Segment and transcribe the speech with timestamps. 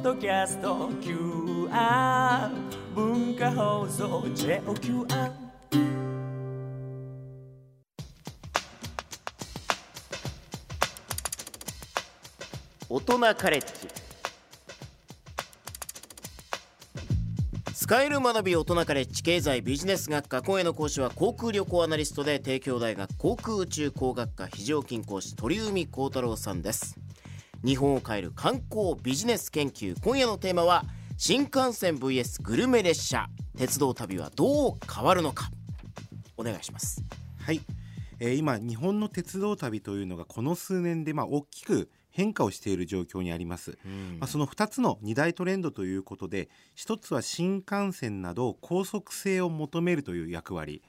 [0.00, 2.50] ッドキャスト QR
[2.94, 5.32] 文化放送 JOQR
[12.88, 13.66] 大人カレッジ。
[17.74, 26.96] 使える学び大人カレッジ経済ビジネス学科今夜の講師は航空旅行アナリストで帝京大学航空宇宙工学科非常勤講師鳥海幸太郎さんです。
[27.64, 29.94] 日本を変える観光ビジネス研究。
[30.02, 30.84] 今夜のテーマは
[31.18, 33.26] 新幹線 vs グルメ列車
[33.58, 35.50] 鉄道旅はどう変わるのか。
[36.38, 37.04] お願いします。
[37.38, 37.60] はい、
[38.18, 43.78] えー今日本の鉄道旅というのがこの数年でまあ大きく変化をしている状況にあります、
[44.18, 50.82] まあ、その2つの2大トレンドということで1つは新幹線など高速性を求めるという役割。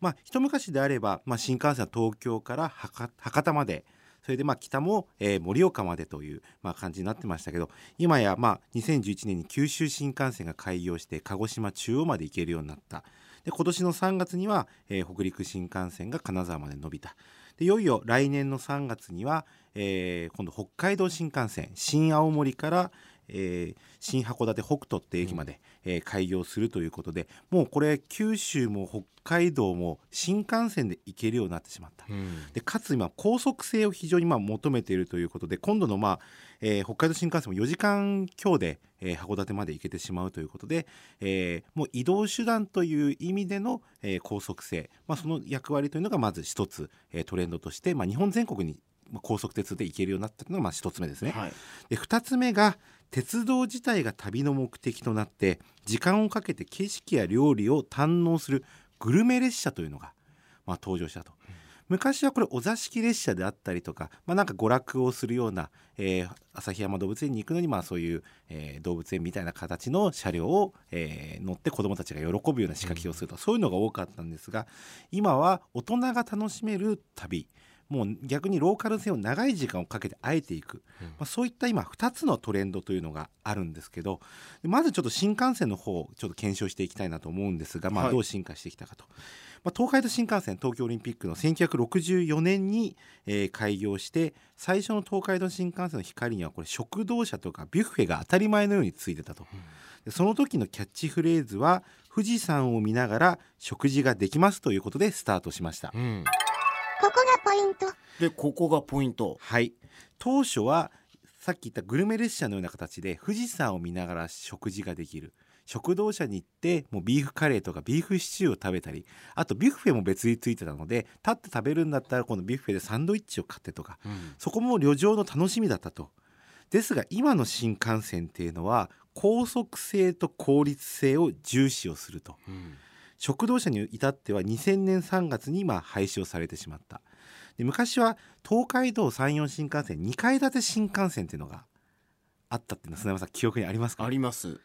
[0.00, 3.84] まあ一昔であれば、まあ、新幹線は東京から博博多まで
[4.24, 7.68] それでまあ北もえ盛岡までというま感じになってましたけど
[7.98, 13.04] 今やまあ2011年に九州新幹線が開業して鹿児島中央まで行けるようになった。
[13.44, 17.16] で今年の3月には、え北陸新幹線が金沢まで伸びた。
[17.58, 22.92] でいよいよ来年の3月には、えー今度北海道新幹線新青森から、
[23.28, 32.06] えー新函館北斗って駅まで、えー開業するということでもうこれ九州も北海道も新幹線で行けるようになってしまった。
[32.52, 36.20] でかつ今高速性を非常にまあ求めているということで今度の、まあ
[36.60, 40.86] えー北海道新幹線も4時間強で、えー函館まで行けてしまうということで、
[41.20, 51.32] えーもう移動手段という意味での、えー高速性、まあ、その役割というのがまず一つ、えートレンドとして、まあ、日本全国にまあ高速鉄で行けるようになったのがまあ一つ目ですね。
[51.32, 51.52] はい
[51.88, 52.78] で2つ目が
[53.10, 58.64] 鉄道自体が旅の目的となって時間をかけて景色や料理を堪能する
[58.98, 60.14] グルメ列車というのが、
[60.64, 61.32] まあ、登場したと。
[61.88, 65.68] 昔はこれお座敷列車であったりとか、まあ、なんか娯楽をするような、
[65.98, 74.66] えー旭山動物園に行くのにまあそういう、えー動物園みたいな形の車両を、えー乗って子どもたちが喜ぶような仕掛けをすると、そういうのが多かったんですが
[75.10, 77.46] 今は大人が楽しめる旅
[77.92, 84.20] もう逆にローカル線を長い時間をかけてあえていく、まあ、そういった今2つのトレンドというのがあるんですけど
[84.62, 88.12] まずちょっと新幹線の方をちょっと検証していきたいなと思うんですが、まあ、はい。
[88.12, 89.04] どう進化してきたかと。
[89.64, 99.46] まあ、東海道新幹線東京オリンピックの1964年に、えー開業して最初の東海道新幹線の光にはこれ食堂車とかビュッフェが当たり前のようについてたと、
[100.04, 106.24] でその時のキャッチフレーズは富士山を見ながら食事ができますということでスタートしました、うん、
[107.02, 107.86] ここがポイント。
[108.20, 109.36] でここがポイント。
[109.40, 109.72] はい。
[110.20, 110.92] 当初は
[111.40, 115.34] さっき言ったグルメ列車のような形で富士山を見ながら食事ができる。
[115.66, 123.98] 食堂車に行ってもうビーフカレーとかビーフシチューを食べたりあとビュッフェも別についてたので立って食べるんだったらこのビュッフェでサンドイッチを買ってとか
[124.38, 126.10] そこも旅情の楽しみだったと。
[126.70, 132.36] ですが今の新幹線っていうのは高速性と効率性を重視をすると。
[132.48, 132.74] うん
[133.22, 137.00] 食堂車に至っては2000年3月に今廃止をされてしまった。
[137.56, 141.64] で昔は東海道山陽新幹線2階建て新幹線っていうのが
[142.48, 144.04] あったっていうのは砂山さん記憶にありますか？
[144.04, 144.58] あります。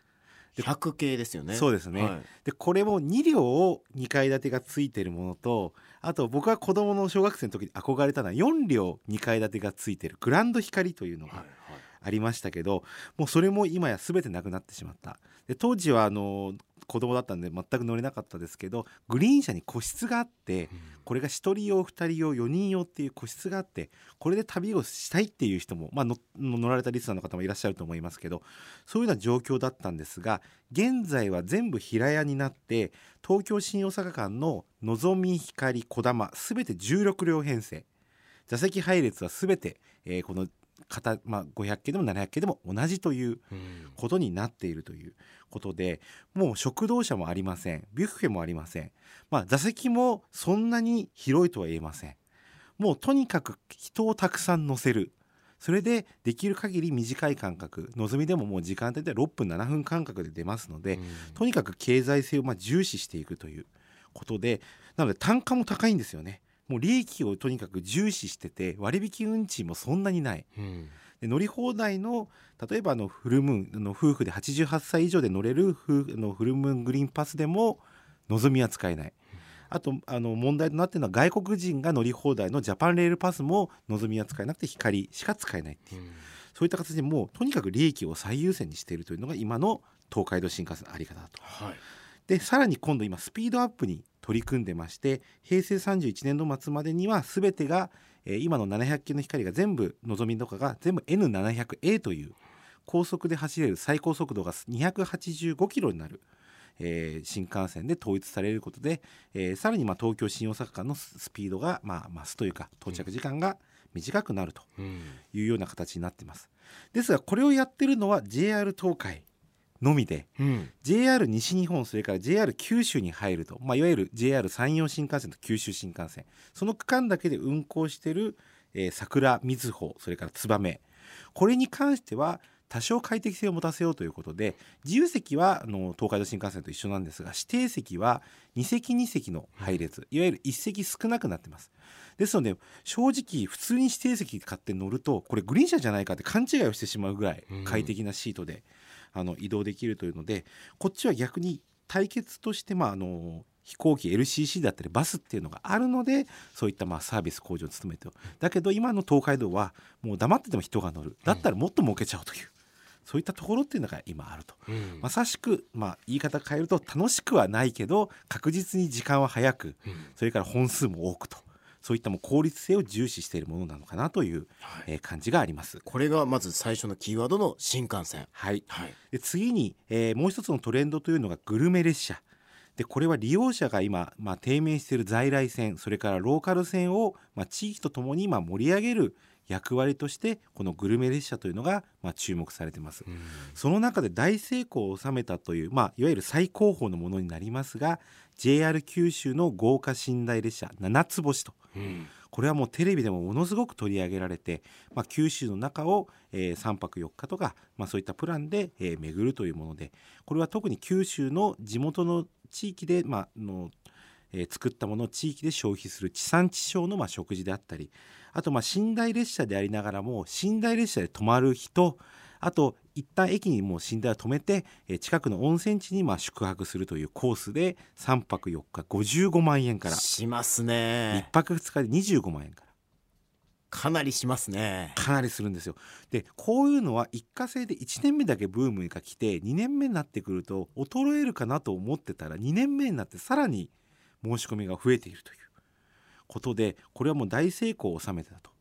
[0.58, 1.54] 100系ですよね。
[1.54, 2.02] そうですね。
[2.02, 2.22] はい。
[2.46, 11.46] でこれも2両を2階建てがついてるものとあと僕は子供の小学生の時に憧れたのは4両2階建てがついてるグランド光というのがはい
[12.02, 12.84] ありましたけど
[13.18, 15.18] もうそれも今や全てなくなってしまった。
[15.48, 16.54] で当時はあの
[16.88, 20.70] 子供だったんで全く乗れなかったですけどグリーン車に個室があって
[21.04, 28.42] これが1人用2人用4人用っていう個室があってこれで旅をしたいっていう人も、まあ、乗乗られたリスナーの方もいらっしゃると思いますけど
[28.86, 30.42] そういうような状況だったんですが
[30.72, 32.94] 現在は全部平屋になって
[33.26, 37.86] 東京新大阪間ののぞみ光こだま全て16両編成。
[38.48, 40.48] 座席配列は全て、えーこの
[40.90, 43.92] 型、まあ、500系でも700系でも同じといううん。
[43.96, 45.14] ことになっているという
[45.50, 46.02] ことで
[46.36, 47.88] もう食堂車もありません。
[47.94, 48.92] ビュッフェもありません、
[49.32, 52.16] まあ、座席もそんなに広いとは言えません。
[52.78, 55.14] もうとにかく人をたくさん乗せる。
[55.60, 57.92] それでできる限り短い間隔。
[57.96, 61.00] のぞみでももう時間帯で6分7分間隔で出ますので、
[61.34, 63.66] とにかく経済性をまあ重視していくという
[64.14, 64.62] ことで
[64.96, 70.46] なので単価も高いんですよねもう利益をとにかく重視してて割引運賃もそんなにない。
[70.58, 70.90] うん。
[71.22, 72.28] で乗り放題の
[72.70, 77.80] 例えばあのフルムーンあの夫婦で88歳以上で乗れるのフルムーングリーンパスでも
[78.30, 79.14] 望みは使えない。
[79.70, 86.02] あとあの問題となっているのは外国人が乗り放題のジャパンレールパスも望みは使えなくて光しか使えないっていう。
[86.54, 89.82] そういった形でもうとにかく利益を最優先にしているというのが今の
[90.12, 91.42] 東海道新幹線のあり方だと。
[91.44, 91.76] はい。
[92.28, 97.90] でさらに今度今スピードアップに取り組んでまして平成31年度末までには全てが、
[98.26, 102.34] えー今の700系の光が全部のぞみとかが全部 N700A という
[102.86, 106.20] 高速で走れる最高速度が285キロになる、
[106.78, 109.02] えー新幹線で統一されることで、
[109.34, 113.56] えーさらにまあ東京新大阪間のスピードがまあ増すというか到着時間が
[113.94, 114.62] 短くなると
[115.34, 116.50] いうような形になっています。
[116.92, 119.24] ですがこれをやってるのは JR 東海
[119.82, 120.70] のみでうん。
[120.84, 128.38] JR 西日本それから JR 九州に入ると、まあ、いわゆる JR 山陽新幹線と九州新幹線その区間だけで運行している、
[128.74, 130.82] えー桜みずほそれから燕。
[131.34, 138.22] これに関しては多少快適性を持たせようということで自由席はあの東海道新幹線と一緒なんですが指定席は
[138.58, 141.72] 2席2席の配列いわゆる1席少なくなってます。
[142.18, 148.64] ですので正直普通に指定席買って乗るとこれグリーン車じゃないかって勘違いをしてしまうぐらい快適なシートで、
[149.14, 150.46] あの移動できるというので
[150.78, 161.18] こっちは逆に対決として、まあ、あの飛行機 LCC だったりバスっていうのがあるのでそういったまあサービス向上を努めてるだけど今の東海道はもう黙ってても人が乗る。
[161.26, 162.50] だったらもっと儲けちゃおうという、
[163.04, 164.56] そういったところっていうのが今あると。
[164.70, 165.00] うん。
[165.02, 169.76] まさしく、まあ、言い方変えると楽しくはないけど確実に時間は早く
[170.16, 171.38] それから本数も多くと
[171.88, 174.46] そういったもう効率性を重視しているものなのかなという、
[174.88, 175.80] えー感じがあります。
[175.86, 178.28] これがまず最初のキーワードの新幹線。
[178.34, 178.94] はい、はい。
[179.10, 182.22] で次に、えーもう一つのトレンドというのがグルメ列車。
[182.76, 189.16] でこれは利用者が今、まあ、低迷している在来線それからローカル線を、まあ、地域とともにまあ盛り上げる
[189.48, 193.06] 役割としてこのグルメ列車というのが、まあ、注目されています。
[193.54, 198.00] その中で大成功を収めたという、まあ、いわゆる最高峰のものになりますが
[198.36, 201.54] JR 九州の豪華寝台列車七つ星と。
[201.76, 202.08] うん。
[202.30, 204.62] これはもうテレビでもものすごく取り上げられて、
[204.94, 209.92] まあ、九州の中を、え3泊4日とか、まあ、そういったプランで、えー巡るというもので
[210.26, 213.72] これは特に九州の地元の地域で、まあの
[214.34, 217.90] えー作ったものを地域で消費する地産地消のまあ食事であったり
[218.38, 221.98] あとまあ寝台列車でありながらも寝台列車で泊まる人
[222.40, 232.68] あと一旦駅にもう寝台を止めて、えー近くの温泉地にまあ宿泊するというコースで3泊4日55万円からします1ね泊2日で25万円から。
[233.72, 235.76] かなりしますねかなりするんですよ。
[236.12, 243.72] でこういうのは一過性で1年目だけブームが来て2年目になってくると衰えるかなと思ってたら2年目になってさらに
[244.24, 245.47] 申し込みが増えているという
[246.28, 248.52] ことでこれはもう大成功を収めてたと。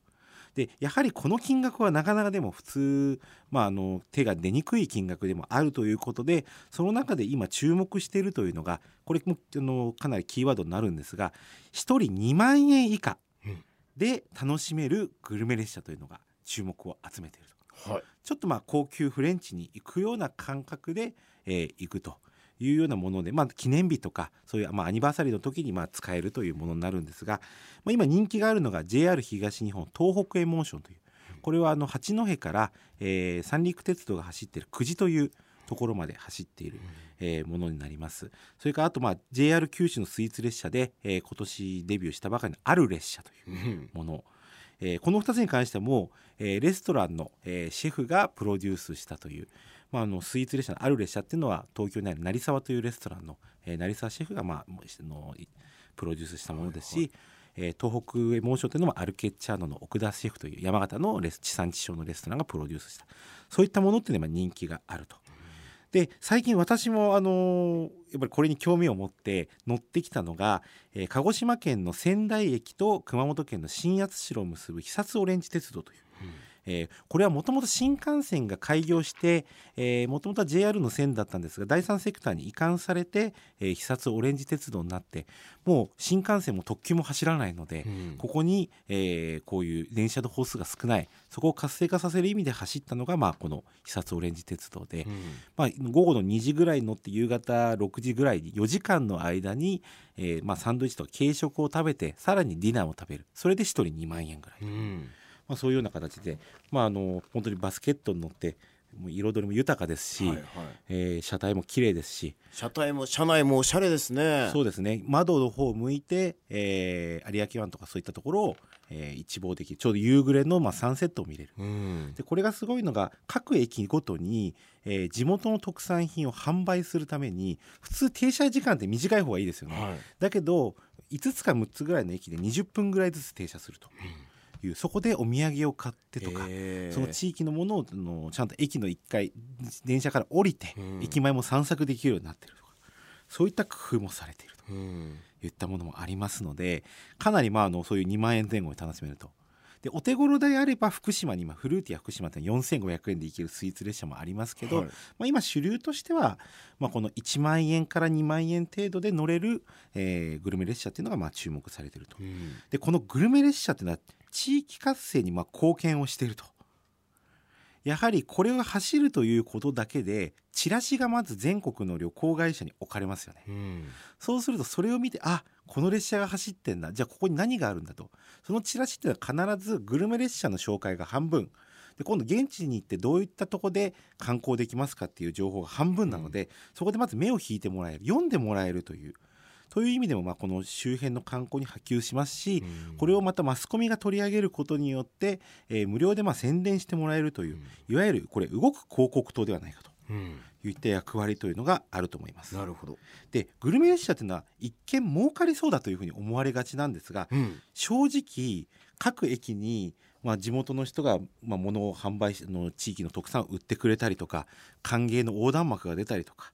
[0.56, 3.20] でやはりこの金額はなかなかでも普通、
[3.50, 11.34] まあ、あの手が出にくい金額でもあるということでその中で今注目しているというのがこれもあのかなりキーワードになるんですが
[11.72, 13.62] 1人2万円以下うん
[13.98, 17.48] で楽しめるグルメ列車というのが注目を集めている
[17.84, 17.92] と。
[17.92, 18.02] はい。
[18.22, 21.14] ちょっとまあ高級フレンチに行くような感覚で、
[21.46, 22.18] えー行くと
[22.58, 27.40] いうようなもので、まあ、記念日とかそういう、まあ、アニバーサリーの時にまあ使えるというものになるんですが、
[27.84, 30.98] まあ、今人気があるのが JR 東日本東北エモーションという
[31.42, 35.30] これはあの八戸から、えー三陸鉄道が走っている久慈という
[35.68, 36.80] ところまで走っている、
[37.20, 38.30] えーものになります。
[38.58, 43.90] それからあとまあ JR 九州のスイーツ列車で、えー今年デビューしたばかりのある列車といううん。
[43.92, 44.24] もの、
[44.80, 46.10] えーこの2つに関してはも
[46.40, 49.48] う、えーレストランの、えーシェフがプロデュースしたという、
[49.92, 55.48] まあ、あのスイーツ列車のある列車っていうのは東京にある成沢というレストランの、えー成沢シェフが、まあ、もうあのい
[55.94, 57.10] プロデュースしたものですし、
[57.56, 63.06] えー東北エモーションというのもアルケッチャーノの奥田シェフという山形のレス地産地消のレストランがプロデュースした
[63.48, 65.16] そういったものっていうのは人気があると。
[65.92, 70.62] で最近私もあのーやっぱりこれに興味を持って乗ってきたのが、
[70.94, 75.98] えー鹿児島県の仙台駅と熊本県の新八代を結ぶ肥薩オレンジ鉄道という、
[76.66, 79.46] えーこれはもともと新幹線が開業して
[80.08, 85.26] もともとは JR の線だったんですが第三セクターに移管されて、えー、肥薩オレンジ鉄道になって
[85.66, 88.14] もう新幹線も特急も走らないので、うん。
[88.18, 91.08] ここに、えーこういう電車の本数が少ない。
[91.28, 95.12] そこを活性化させる意味で走ったのが、まあ、この肥薩オレンジ鉄道で、うん。
[95.56, 99.82] まあ、午後の2時ぐらいに乗って夕方6時ぐらいに4時間の間に、
[100.16, 103.26] えーまあ、サンドイッチとか軽食を食べてさらにディナーを食べる。
[103.34, 105.08] それで1人2万円ぐらい、うん
[105.48, 106.38] まあ、そういうような形で、
[106.70, 108.56] まあ、あの本当にバスケットに乗って
[108.98, 110.46] もう彩りも豊かですし、はいはい。
[110.88, 112.34] えー車体も綺麗ですし。
[112.52, 114.48] 車体も車内もおしゃれですね。
[114.52, 115.02] そうですね。
[115.06, 118.56] 窓の方を向いて、えー有明湾とかそういったところを、
[118.90, 119.76] えー一望できる。
[119.76, 121.52] ちょうど夕暮れの、まあ、サンセットを見れる。
[121.58, 122.14] うん。
[122.16, 129.98] でこれがすごいのが各駅ごとに、えー地元の特産品を販売するために普通停車時間って短い方がいいですよね、はい。
[130.18, 130.74] だけど
[131.12, 133.88] 5つか6つぐらいの駅で20分ぐらいずつ停車すると
[134.62, 136.94] いう、そこでお土産を買ってとか、へー。
[136.94, 139.32] その地域のものをのちゃんと駅の1階
[139.84, 141.02] 電車から降りて、うん。
[141.02, 142.70] 駅前も散策できるようになってるとか
[143.28, 144.64] そういった工夫もされていると。
[144.72, 145.18] うん。
[145.42, 146.82] いったものもありますので
[147.18, 149.30] かなりまああのそういう2万円前後で楽しめると。
[149.82, 154.86] でお手頃であれば福島に今フルーティーや福島って4500円で行けるスイーツ列車もありますけど、はい。
[154.86, 156.38] まあ、今主流としては、
[156.80, 159.62] まあ、この1万円から2万円程度で乗れる、
[159.94, 162.16] えーグルメ列車っていうのがまあ注目されていると。
[162.70, 163.98] でこのグルメ列車っていうのは
[164.36, 166.44] 地域活性にまあ貢献をしていると。
[167.84, 173.84] やはりこれを走るということだけでチラシがまず全国の旅行会社に置かれますよね。
[174.18, 176.92] そうするとそれを見てあこの列車が走ってんだ。
[176.92, 178.10] じゃあここに何があるんだと。
[178.46, 181.50] そのチラシっていうのは必ずグルメ列車の紹介が半分。
[181.96, 189.14] で今度現地に行ってどういったとこで観光できますかっていう情報が半分なので、そこでまず目を引いてもらえる読んでもらえるという
[189.70, 192.64] という意味でもまあこの周辺の観光に波及しますし、
[192.98, 197.58] これをまたマスコミが取り上げることによって、えー無料でまあ宣伝してもらえるという、
[197.88, 199.90] いわゆるこれ動く広告塔ではないかと
[200.68, 202.54] いった役割というのがあると思います。
[202.54, 202.98] なるほど、
[203.30, 207.28] でグルメ列車というのは一見儲かりそうだというふうに思われがちなんですが
[207.74, 208.66] 正直
[208.98, 214.46] 各駅に、まあ、地元の人が、まあ、物を販売しの地域の特産を売ってくれたりとか
[214.82, 216.52] 歓迎の横断幕が出たりとか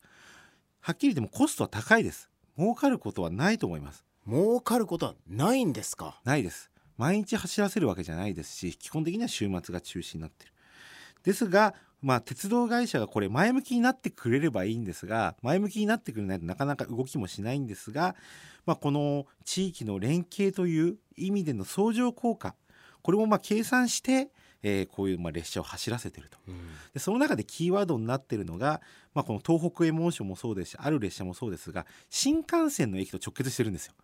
[0.81, 4.05] はっきり言ってもコストは高いです儲かることはないと思います。
[4.27, 6.21] 儲かることはないんですか？
[6.25, 6.71] ないです。
[6.97, 10.53] 毎日走らせるわけじゃないですし基本的には週末が中心になってる。
[11.25, 18.17] ですがまあ鉄道会社がこれ前向きになってくれればいいんですが前向きになってくれないとなかなか動きもしないんですが、
[18.67, 22.55] まあ、この地域の連携という意味での相乗効果
[23.03, 24.31] これもまあ計算して、
[24.63, 26.39] えーこういうまあ列車を走らせてると。
[26.95, 28.81] でその中でキーワードになってるのが、
[29.15, 33.95] まあ、この東北エモーションもそうですしある列車もそうですが新幹線の駅と直結してるんですよ。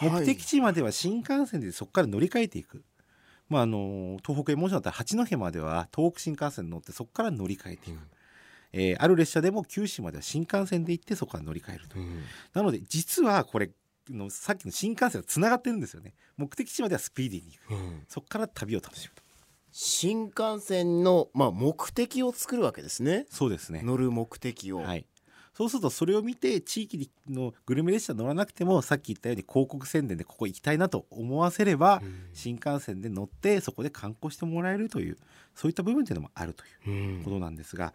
[0.00, 2.82] 目的地までは新幹線でそこから乗り換えていく、
[3.48, 7.98] まあ、あの東北エモーションだったら八戸までは東北新幹線に乗ってそこから乗り換えていく、
[8.72, 11.96] えーある列車でも九州までは新幹線で行ってそこから乗り換えると、
[12.54, 13.70] なので実はこれ
[14.10, 16.14] のさっきの新幹線がつながってるんですよね。
[16.36, 18.04] 目的地まではスピーディーに行く。
[18.08, 19.22] そこから旅を楽しむと
[19.76, 23.26] 新幹線の、まあ、目的を作るわけですね。
[23.28, 23.82] そうですね。
[23.82, 25.04] 乗る目的を、はい、
[25.52, 32.02] そうするとそれを見て地域のグルメ列車乗らなくてもさっき言ったように広告宣伝でここ行きたいなと思わせれば、
[32.34, 35.16] 新幹線で乗ってそこで観光してもらえるという
[35.56, 37.94] そういった部分というのもあるということなんですが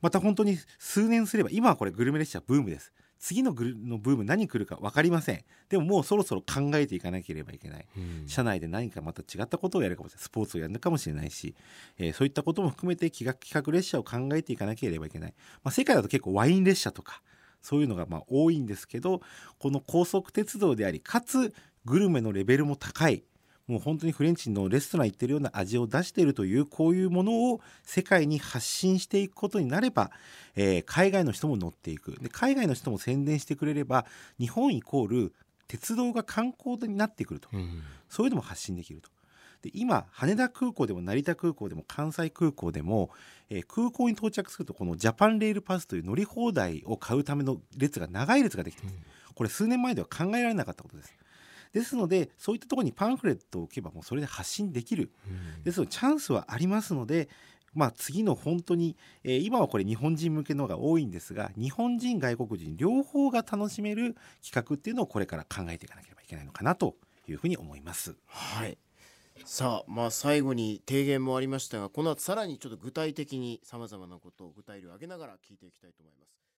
[0.00, 5.44] また本当に数年すれば今はこれグルメ列車ブームです次のグルのブーム何来るか分かりません。
[5.68, 7.86] でももうそろそろ考えていかなければいけない。
[8.26, 10.24] 社内で何かまた違ったことをやるかもしれない。
[10.24, 11.54] スポーツをやるかもしれないし、
[11.98, 17.22] えーそういったことも含めて企画企画列車を考えていかなければいけない、まあ、世界だと結構ワイン列車とか
[17.62, 19.20] そういうのがまあ多いんですけど
[19.58, 23.24] この高速鉄道でありかつグルメのレベルも高い
[23.68, 30.10] もう本当にフレンチのレストラン行ってるような味を出しているというこういうものを世界に発信していくことになれば、
[30.56, 32.16] えー海外の人も乗っていく。
[32.20, 34.06] で海外の人も宣伝してくれれば
[34.40, 35.34] 日本イコール
[35.68, 37.50] 鉄道が観光になってくると、
[38.08, 39.10] そういうのも発信できると。
[39.60, 43.10] で今羽田空港でも成田空港でも関西空港でも、
[43.50, 48.96] えー空港に到着するとこのジャパンレールパスという乗り放題を買うための列が長い列ができてます、
[49.34, 51.12] これ数年前では考えられなかったことです
[51.72, 55.12] ですのでそういったところにパンフレットを置けばもうそれで発信できる、
[55.64, 57.28] ですのでチャンスはありますので
[57.74, 66.96] まあ、次の本当に、えー今はこれ日本人向けのが多いんですが日本人外国人両方が楽しめる企画っていうのをこれから考えていかなければいけないのかなと
[67.28, 68.16] いうふうに思います。
[68.26, 68.78] はい。
[69.44, 76.37] さあまあ最後に提言もありましたがこの後さらにちょっと具体的にさまざまなことを具体例を挙げながら聞いていきたいと思います